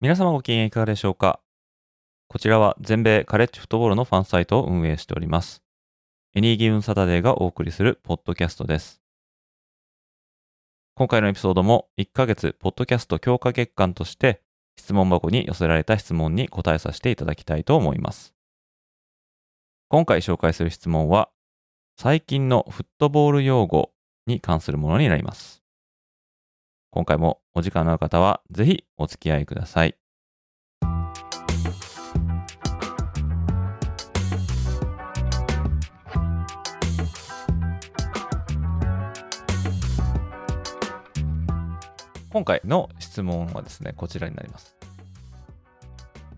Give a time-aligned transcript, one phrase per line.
[0.00, 1.40] 皆様ご機嫌いかがでしょうか？
[2.28, 5.60] こちらは全米カレッジフットボールのファンサイトを運営しております
[6.36, 9.00] エニーギウンサタデーがお送りするポッドキャストです
[10.94, 14.40] 今回のエピソードも1ヶ月ポッドキャスト強化月間として
[14.78, 18.34] 質問箱に寄せられた質問に答えさせていただきたいと思います。
[19.88, 21.28] 今回紹介する質問は、
[21.96, 23.90] 最近のフットボール用語
[24.26, 25.57] に関するものになります。
[26.90, 29.94] 今回もお時間のある方はぜひお付き合いください。
[42.30, 44.76] 今回の質問はですね、こちらになります。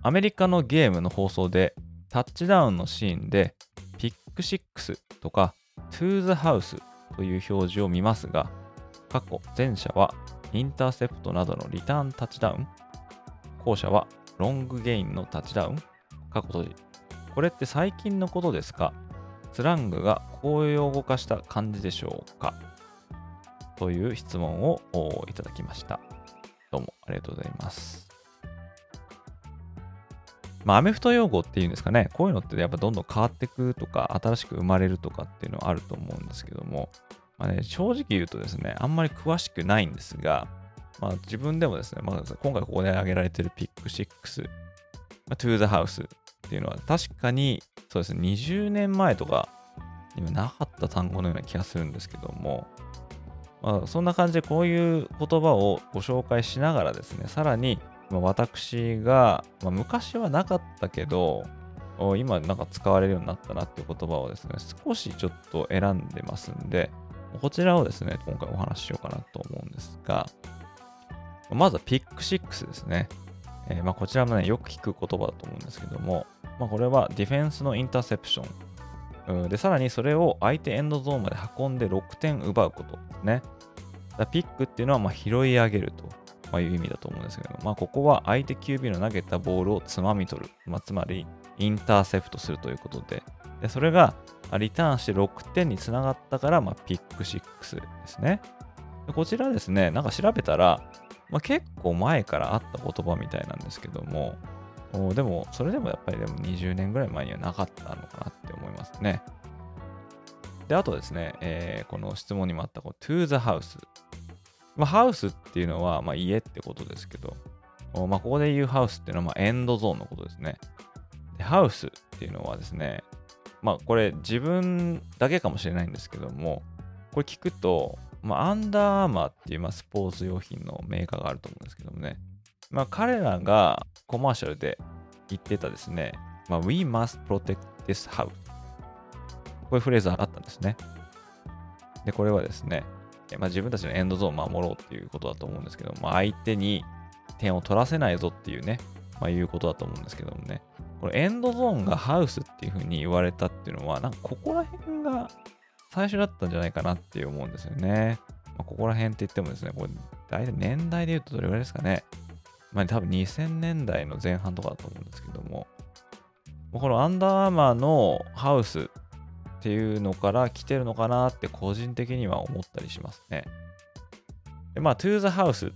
[0.03, 1.75] アメリカのゲームの放送で
[2.09, 3.55] タッチダウンのシーンで
[3.99, 5.55] ピック6とか
[5.91, 6.81] to the house
[7.17, 8.51] という表示を見ますが、
[9.11, 10.15] 過去前者は
[10.53, 12.67] インターセプトなどのリターンタッチダウン、
[13.65, 14.07] 後者は
[14.39, 15.77] ロングゲインのタッチダウン、
[16.31, 16.77] 過去閉じ。
[17.35, 18.93] これって最近のことですか？
[19.53, 22.55] スラングが公用語化した感じでしょうか？
[23.77, 24.81] という質問を
[25.29, 26.01] いただきました。
[26.71, 28.09] どうもありがとうございます。
[30.65, 36.91] まあ、アメフト用語っていうんですかね、こういうのってやっぱどんどん変わってくとか、新しく生まれるとかっていうのはあると思うんですけども、
[37.41, 40.47] まあね、正直言うとですね、あんまり詳しくないんですが、
[41.01, 44.51] まあ、自分でもですね、まあ、今回ここで挙げられているピック6、ま
[45.31, 46.09] あ、to the house っ
[46.43, 49.49] ていうのは確かにそうですね、20年前とか
[50.17, 52.67] にはなかった単語のような気がするんですけども、
[53.63, 57.79] まあ、そんな感じでこういう言葉をご紹介しながらですね、さらに
[58.11, 61.45] 私が、まあ、昔はなかったけど、
[62.17, 66.91] 今なんか使われるようになったなっていう言葉をですね、少しちょっと選んでますんで、
[67.39, 70.27] こちらをですね、今回お話ししようかなと思うんですが、
[71.51, 73.09] まずはピック6ですね。
[73.69, 76.27] えー、まあこちらもね、よく聞く言葉だと思うんですけども、
[76.59, 78.47] まあ、これはディフェンスのインターセプショ
[79.45, 83.43] ンで、さらにそれを相手エンドゾーンまで運んで6点奪うことですね。
[84.19, 85.93] だピックっていうのはま拾い上げる
[86.51, 91.27] という意味だと思うんですけど、まあ、ここは相手 QB の投げたボールをつまみ取る、まあ、つまり
[91.59, 93.23] インターセプトするということで、
[93.61, 94.15] でそれが
[94.59, 98.41] リターンして6点につながったから、まあ、ピック6ですね
[99.07, 99.13] で。
[99.13, 100.83] こちらですね、なんか調べたら、
[101.31, 104.37] まあ、結構前からあった言葉みたいなんですけども、
[105.15, 109.23] でも、それでもやっぱりでも20年ぐらい前にはなかったのかなって思いますね。
[110.67, 113.79] で、あとですね、えー、この質問にもあったこ to the house。
[114.77, 117.37] まあ、ハウスっていうのは、まあ、家ってことですけど、
[118.07, 120.57] まあ、ここで言うハウスっていうのは、まあ、エンドゾーンのことですね。
[121.39, 123.03] で、ハウスっていうのはですね、
[123.63, 126.63] まあ、これ自分だけかもしれないんですけども、
[127.13, 132.19] これ聞くと、まあ、アンダーアーマーっていう、まあ、スポーツ用品のメーカーがあると思うんですけどもね、
[132.71, 134.79] まあ、彼らがコマーシャルで
[135.29, 136.13] 言ってたですね、
[136.49, 138.33] まあ、We must protect this house こ
[139.73, 140.77] ういうフレーズがあったんですね。
[142.05, 142.85] で、これはですね、
[143.39, 146.85] まあ、自分たちのエンドゾーンを守ろうっていうことだと思うんですけど、まあ、相手に
[147.39, 148.81] 点を取らせないぞっていうね、
[149.21, 150.63] まあ、いうことだと思うんですけどもね、
[151.01, 155.31] これエンドゾーンがハウスっていうふうに言われたっていうのは、なんかここら辺が
[155.93, 158.19] 最初だったんじゃないかなって思うんですよね。
[158.47, 159.91] まあ、ここら辺って言ってもですね、これ
[160.29, 162.05] 大体年代で言うとどれぐらいですかね。
[162.73, 165.67] まあ、多分2000年代の前半とかだと思うんですけども、
[166.73, 173.45] このアンダーアーマーのハウスっていうのから来てるのかなって個人的には思ったりしますね。
[174.75, 175.73] でまあ、to the house、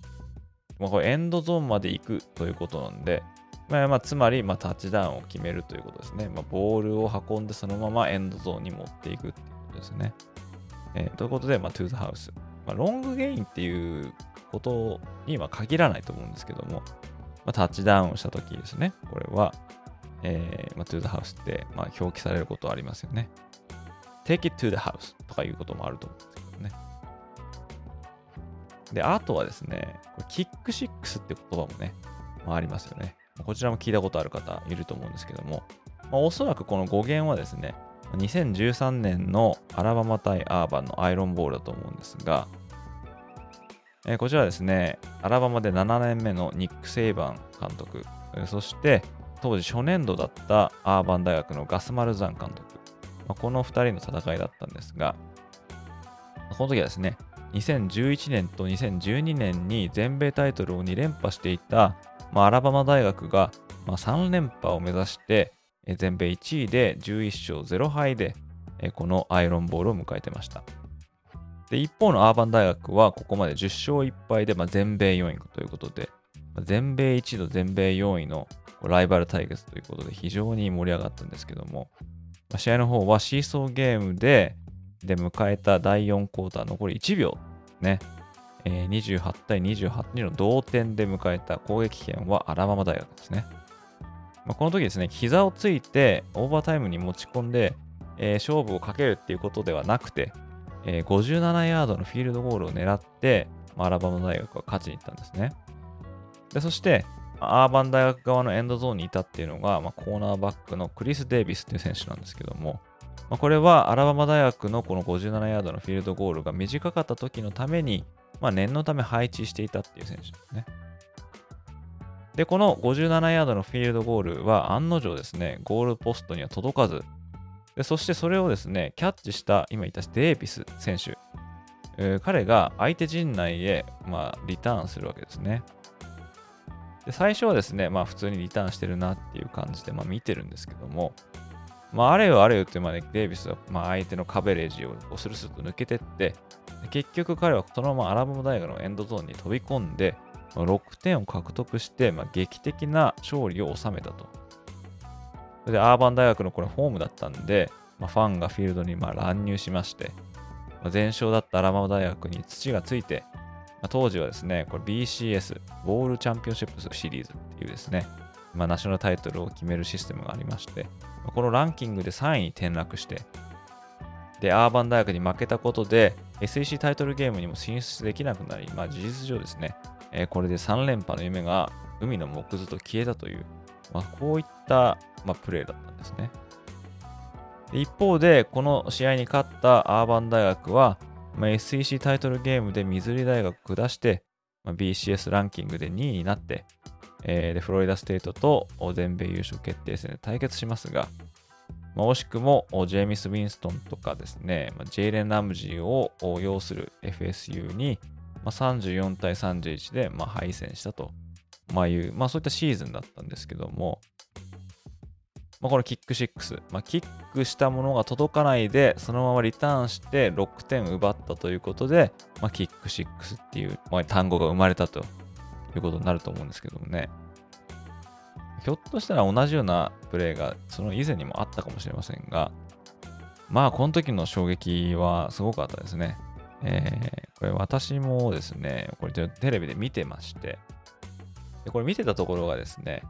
[0.79, 3.23] まあ、これエンドゾーンまで行くということなんで、
[3.69, 6.29] まあ、まあ、つまり、まあ、タッチダウンを決めるということですね。
[6.29, 10.15] まあ、ボールを運んでそのままエンドゾーンに持っていくっていうことですね。
[10.95, 12.33] えー、ということで、まあ、to the house。
[12.67, 14.13] まあ、ロングゲインっていう
[14.51, 16.83] ことには限らないと思うんですけども、
[17.45, 19.55] まあ、タッチダウンをしたときですね、これは、
[20.23, 23.29] えーまあ、to the house って、まあ、表記されることはありますよね。
[24.25, 26.73] take it to the house とかいうこともあると思うんですけどね。
[28.93, 31.93] で、あとはですね、キックシックスって言葉もね、
[32.47, 33.17] まあ、ありますよね。
[33.43, 35.65] こちらも聞いたことある方いると思うんですけども、
[36.11, 37.75] まあ、おそらくこの語源はですね、
[38.13, 42.47] 2013年のアラバマ対アーバンのアイロンボールだと思うんですが、
[44.07, 48.05] えー、こちらですね、アラバマで7年目のニック・セイバン監督、
[48.47, 49.03] そして
[49.43, 52.63] 当時初年度だったアーバン大学のガスマルザン監督、
[53.27, 55.17] まあ、この2人の戦いだったんですが、
[56.57, 57.17] この時はですね、
[57.55, 61.97] 2011年と2012年に全米タイトルを2連覇していた、
[62.35, 63.53] まあ、アラバマ大学が、
[63.87, 65.53] まあ、3連覇を目指して、
[65.87, 68.35] 全米1位で11勝0敗で、
[68.95, 70.65] このアイロンボールを迎えてました。
[71.71, 73.65] で一方のアーバン大学はここまで10
[73.95, 76.11] 勝1敗で、まあ、全米4位ということで、
[76.55, 78.47] まあ、全米1位と全米4位の
[78.83, 81.89] ライバル対決ということで非常に盛り上がったんですけども、
[82.51, 84.57] まあ、試合の方はシーソーゲームで
[85.03, 87.39] で迎えた第4クォーター残り1秒
[87.81, 87.99] ね、
[88.65, 93.47] えー、28対28の同点で迎えた攻撃権はアラバマ大学ですね。
[94.47, 97.75] まあ、この時ですね、膝をついてオーバータイムに持ち込んで、
[98.19, 100.33] えー、勝負をかけるっていうことではなくて、
[100.87, 105.53] えー、57ヤードのフィールドゴールを狙って、まあ、アラバマ大学は勝ちに行ったんですね。
[106.53, 107.05] でそして、
[107.41, 112.81] アーバン大学側のエンドゾーンにいたっていうのが、まあ、コーナーバックのクリス・デイビスっていう選手なんですけども、
[113.31, 118.05] まあ、これはアラバマ大学のこの57ヤードのフィールドゴールが短かった時のために、
[118.41, 120.65] まあ、念のため配置していたっていう選手ですね。
[122.35, 127.03] で、この57ヤードのフィールドゴールは案の定ですね、ゴールポストには届かず、
[127.77, 131.17] でそしてそれをですね、キャッチした今言ったデイビス選手、
[131.97, 135.63] え、彼が相手陣内へ、まあ、リターンするわけですね。
[137.07, 141.13] で最初はですね、まあ普通にリターンしてるなっていう感じで、まあ、見てるんですけども、
[141.93, 146.35] まあ、あれよあれよってまでデイビスは、まあ、相手のカベレージをスルスルと抜けてって、
[146.91, 150.15] 結局彼はそのままアラバマ大学のエンドゾーンに飛び込んで、
[150.55, 154.29] 6点を獲得して、まあ、劇的な勝利を収めたと。
[155.71, 160.13] で、アーバン大学のこれホームだったんで、まあ、ファンがフィールドにまあ乱入しまして、
[160.83, 168.07] まあ、全勝だったアラバマ大学に土がついて、まあ、当時はですね、これ BCS、ボールチャンピオンシップスシリーズっていうですね、
[168.55, 170.87] まあ、ナショナルタイトルを決めるシステムがありまして、
[171.35, 173.23] このランキングで3位に転落して、
[174.41, 179.77] で、アーバン大学に負けたことで、SEC タイトルゲームにも進出できなくなり、まあ、事実上ですね、
[180.13, 181.71] えー、これで3連覇の夢が
[182.01, 183.45] 海の木図と消えたという、
[183.93, 186.31] まあ、こういった、まあ、プレーだったんですね。
[187.73, 190.99] 一方で、この試合に勝ったアーバン大学は、
[191.37, 194.23] まあ、SEC タイトルゲームでミズリ大学を下して、
[194.63, 196.65] まあ、BCS ランキングで2位になって、
[197.25, 201.09] えー、でフロリダステートと全米優勝決定戦で対決しますが、
[201.95, 207.99] まあ、惜しくもジェーミス・ウィンストンとかですね、まあ、ジェイレン・ラムジーを擁する FSU に、
[208.37, 211.11] まあ、34対31でまあ敗戦したと、
[211.73, 214.01] まあ、いう、まあ、そういったシーズンだったんですけども、
[215.61, 222.13] まあ、このキック6、まあ、キックしたものが届かないで、そのままリターンして6点奪ったということで、
[222.43, 225.05] まあ、キック6っていう、まあ、単語が生まれたとい
[225.77, 227.09] うことになると思うんですけどもね。
[228.65, 232.51] ひょっとしたら同じようなプレーがその以前にもあったかもしれませんが、
[233.51, 236.17] まあ、この時の衝撃はすごかったですね。
[236.63, 240.59] えー、これ私もですね、これテレビで見てまして、
[241.67, 243.03] でこれ見てたところがですね、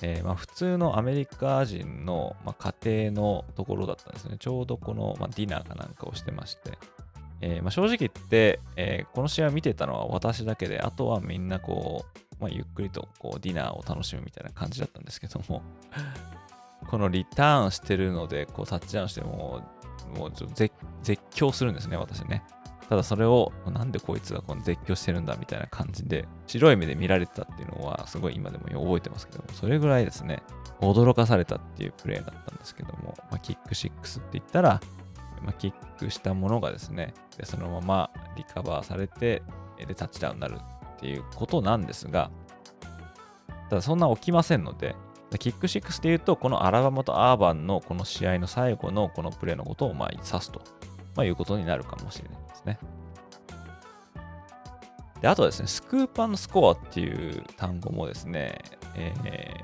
[0.00, 4.36] えー、まあ、普通のアメリカ人の、まあ、家庭のところだったんですね。
[4.38, 6.78] ちょうどこの、まあ、ディナーかなんかをしてまして、
[7.40, 15.62] えー、ま正直言って、えこの試合を見てたのは私だけで、あとはみんなこう、まゆっくりとこうディナーを楽しむみたいな感じだったんですけども、
[16.88, 19.62] このリターンしてるので、こうタッチダウンしても、
[20.16, 20.72] もうちょっと絶
[21.30, 22.42] 叫するんですね、私ね。
[22.90, 30.42] ただそれをなんでこいつがこの絶叫してるんだみたいな感じで白い目で見られてたっていうのはすごい今でも覚えてますけどもそれぐらいですね
[30.80, 34.80] 驚かされたっていうプレーだったんですけども、まあ、キック6って言ったら、
[35.40, 39.44] まあ、キックしたものがですねでそのままリカバーされて
[39.78, 40.58] でタッチダウンになる
[41.00, 42.30] っていうことなんですが
[43.70, 44.94] ただそんな起きませんので
[45.38, 50.60] キック6っていうと、このアラバマとアーバンのこの試合の最後のこのプレーのことをまあ指すと、
[51.14, 52.38] まあ、いうことになるかもしれない。
[52.48, 52.78] ですね。
[55.20, 58.58] で、あとですね、スクープスコアっていう単語もですね、
[58.96, 59.12] え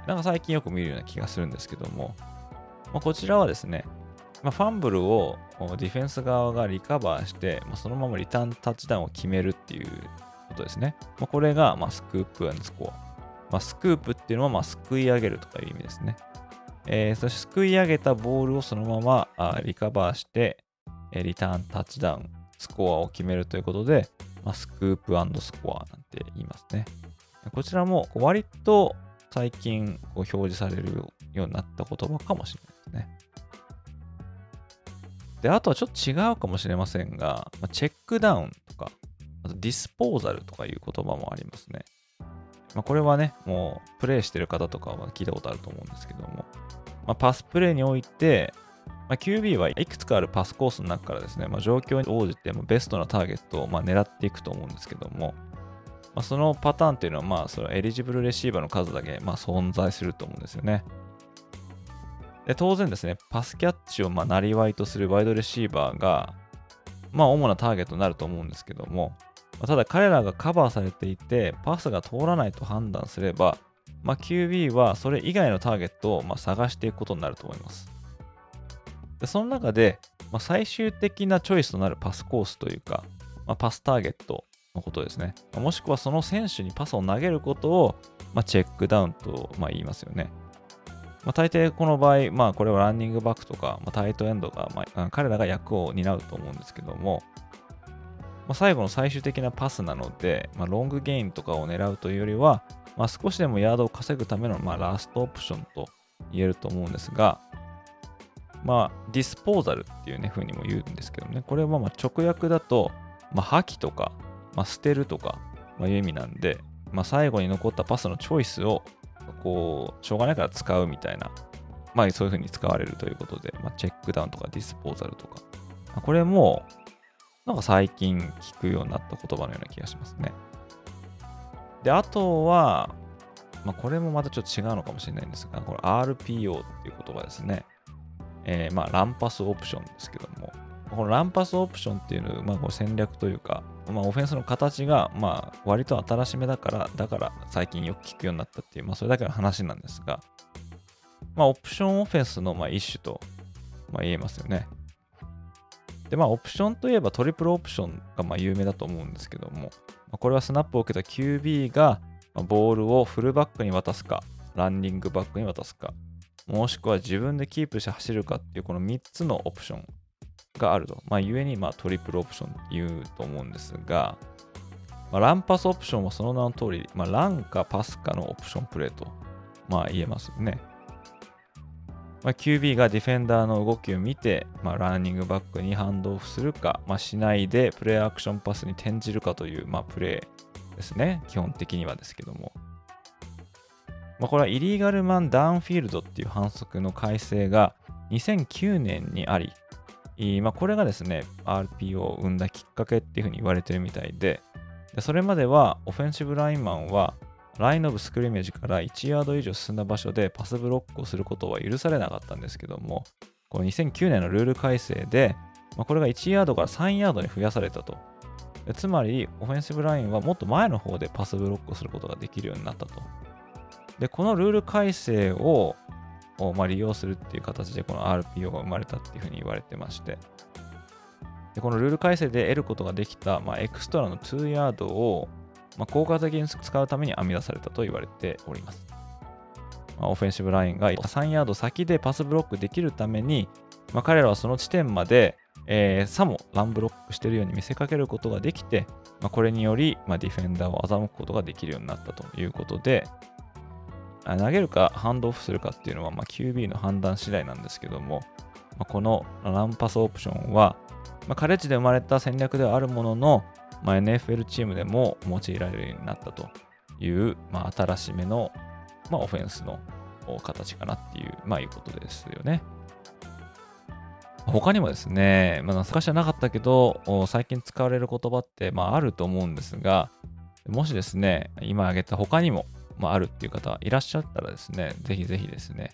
[0.05, 2.15] ー、なんか最近よく見るような気がするんですけども、
[2.93, 3.85] まあ、こちらはですね、
[4.43, 9.89] まあ、ファンブルをディフェンス側がリカバーして、まあ、そのままリターンタッチダウンを決めるっていう
[10.57, 10.97] ことですね。
[11.19, 12.93] まあ、これが、まあ、スクープスコア。
[13.51, 16.17] まあ、スクープっていうのは、まあ、すくい上げるとかいう意味ですね。
[16.87, 20.59] えー、そしてすくい上げたボールをそのままあリカバーして、
[21.13, 24.09] えリターンタッチダウンスコアを決めるということで、
[24.45, 26.85] まあ、スクープスコアなんて言いますね。
[27.53, 28.95] こちらも割と
[29.31, 33.19] 最近こう表示されるようになった言葉かもしれないですね。
[35.43, 38.53] で、あとはちょっと違うかもしれませんが、まあ、チェックダウン、
[39.47, 41.85] あとディスポーザルとかいう言葉もありますね。
[42.75, 46.45] まあ、これはね、もうプレイしてる方とかは聞いたことあると思うんですけども、
[47.07, 48.53] まあ、パスプレイにおいて、
[49.09, 55.35] まあ、QB はいくつかあるパスコースの中からですね、まあ、状況に応じてベストなターゲットをまあ狙っていくと思うんですけども、
[56.15, 60.85] まあ、そのパターンっていうのは、まあ、それはエリジブルレシーバーの数だけまあ存在すると思うんですよね。
[62.47, 66.35] で当然ですね、パスキャッチをまあなりわいとするワイドレシーバーが、
[67.11, 69.17] まあ、主なターゲットになると思うんですけども、
[69.65, 73.57] ただ彼らがカバーされていて、パスが通らないと判断すれば、
[74.03, 77.91] まあ、QB はそれ以外のターゲットをま探していくことになると思います。
[79.19, 79.99] でその中で、
[80.31, 83.05] まあ、最終的なチョイスとなるパスコースというか、
[83.47, 84.45] まあ、パスターゲット
[84.75, 85.35] のことですね。
[85.57, 87.97] もしくはその選手にパスを投げることを、
[88.35, 90.31] ま、チェックダウンと、ま、言いますよね。
[91.25, 97.23] ま、大抵この場合、まあ、これはランニングバックとか、ま、タイトエンドが、ま、彼らが役を担うと思うんですけども、
[98.47, 102.63] まあ、最後の最終的なパスなので、まあ、ロングゲインとかを狙うというよりは、
[102.97, 105.87] まあ、少しでもヤードを稼ぐための、ま、ラストオプションと
[106.33, 107.41] 言えると思うんですが、
[108.65, 112.91] まあ、ディスポーザルっていうね、風にも言うんですけどね、これはま直訳だと、
[113.33, 114.13] ま、破棄とか、
[114.55, 115.39] ま、捨てるとか、
[115.79, 116.59] まあ、いう意味なんで、
[116.93, 118.83] ま、最後に残ったパスのチョイスを、
[119.43, 121.31] こう、しょうがないから使うみたいな、
[121.95, 125.37] まあ、そういう風に使われるということで、ま、チェックダウンとかディスポーザルとか、
[125.95, 126.65] ま、これも、
[127.47, 130.33] なんか最近聞くようになった言葉のような気がしますね。
[131.85, 132.95] で、あとは、
[133.65, 137.65] まあ、これもまたちょっと違うのかもしれないんですが、これ RPO っていう言葉ですね。
[138.45, 140.53] えー、まあ、ランパスオプションですけども、
[140.91, 143.63] このランパスオプションっていうの、まあ、こう戦略というか、
[143.93, 150.21] まあ、オフェンスの形が、まあ、割と新しめだから、だから最近よく聞くようになったっていう、まあ、それだけの話なんですが、
[151.37, 153.21] まあ、オプションオフェンスの、まあ、一種と、
[153.93, 154.67] まあ、言えますよね。
[156.09, 159.71] で、まあ、オプションといえばトリプルオプションが、ま、有名だと思うんですけども、
[160.11, 162.01] ま、これはスナップを受けた QB が、
[162.35, 164.23] ボールをフルバックに渡すか、
[164.55, 165.93] ランニングバックに渡すか、
[166.47, 169.87] もしくは自分でキープして走るかっていうこの3つのオプション
[170.59, 171.03] があると。
[171.09, 174.17] まあ、故にまトリプルオプションって言うと思うんですが、
[175.11, 179.07] まあ、ランパスオプションはその名の通り、まあ、ランかパスかのオプションプレーと、
[179.69, 180.59] まあ、言えますよね。
[182.27, 191.23] まあ、QB がディフェンダーの動きを見て、まあ、ランニングバックにハンドオフするか、まあ、しないでプレーアクションパスに転じるかという、まあ、プレーですね。
[191.29, 192.51] 基本的にはですけども。
[194.19, 197.75] まあ、これはイリーガルマン・ダウンフィールドっていう反則の改正が
[198.11, 199.53] 2009年にあり、
[200.41, 204.41] まあ、これがですね、RPO を生んだきっかけっていうふうに言われてるみたいで、
[204.97, 207.15] でそれまではオフェンシブラインマンは
[207.59, 213.05] ラインオブスクリーメージから1ヤード以上進んだ場所でパスブロックをすることは許されなかったんですけども、
[213.49, 215.35] この2009年のルール改正で、
[215.77, 217.97] まあ、これが1ヤードから3ヤードに増やされたと。
[218.75, 223.01] つまり、オフェンシブラインはもっと前の方でパスブロックをすることができるようになったと。
[223.99, 225.77] で、このルール改正を、
[226.57, 230.19] まあ、利用するっていう形でこの RPO が生まれたっていうふうに言われてまして、
[231.55, 235.29] でこのルール改正で得ることができた、まあ、エクストラの2ヤードを、
[235.79, 238.87] まあ、効果的に使うために編み出されたと言われております。
[239.99, 243.49] まあ、オフェンシブラインが3ヤード先でパスブロックできるために、
[243.93, 248.87] まあ、彼らはその地点まで、えー、さもランブロックしているように見せかけることができて、
[249.21, 253.07] まあ、これにより、まあ、ディフェンダーを欺くことができるようになったということで、
[254.25, 258.21] 投げるかハンドオフするかっていうのは、まあ、QB の判断次第なんですけども、
[258.79, 260.77] まあ、このランパスオプションは、
[261.29, 263.45] まあ、カレッジで生まれた戦略ではあるものの、
[263.83, 266.49] まあ、NFL チームでも用いられるようになったと
[267.01, 268.53] いう、まあ、新しめの、
[269.11, 269.79] まあ、オフェンスの
[270.43, 272.63] 形かなっていう、まあ、いうことですよね。
[274.47, 280.11] 他にもですね、まあ、昔はなかったけど、最近使われる言葉って、まあ、あると思うんですが、
[280.69, 282.67] もしですね、今挙げた他にも、
[282.99, 285.93] まあ、あるっていう方いらっしゃったらですね、ぜひぜひですね、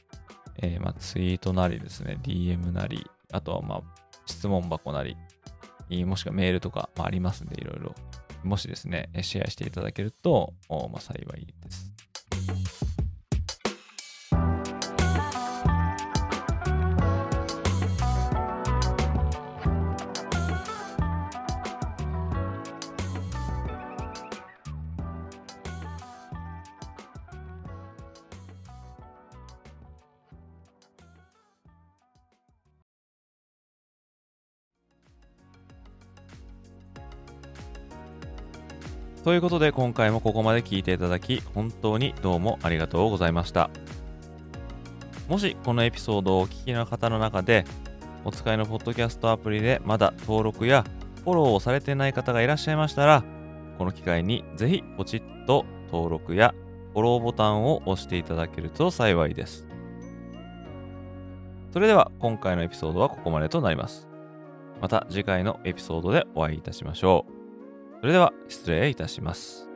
[0.59, 3.83] えー、まあツイートなりですね、DM なり、あとはまあ
[4.27, 5.17] 質問箱なり、
[6.05, 7.95] もしくはメールとか、まあ、ありますんで、いろいろ、
[8.43, 11.92] もしですね、シェアしていただけると、まあ、幸いです。
[39.25, 43.71] ということで今回もここまで聞いていただき本当にどうもありがとうございました。
[45.29, 47.65] もしこのエピソードをお聞きの方の中で
[48.25, 50.85] お使いのポッドキャストアプリでまだ登録や
[51.25, 53.25] フォローをされてない方がいらっしゃいましたら、
[53.79, 56.53] この機会にぜひポチッと登録や
[56.93, 59.67] フォローボタンを押していただけると幸いです。
[61.73, 64.09] それでは今回のエピソードはここまでとなります。
[64.81, 67.32] また次回のエピソードでお会いいたしましょう。
[68.03, 69.69] それでは失礼いたします。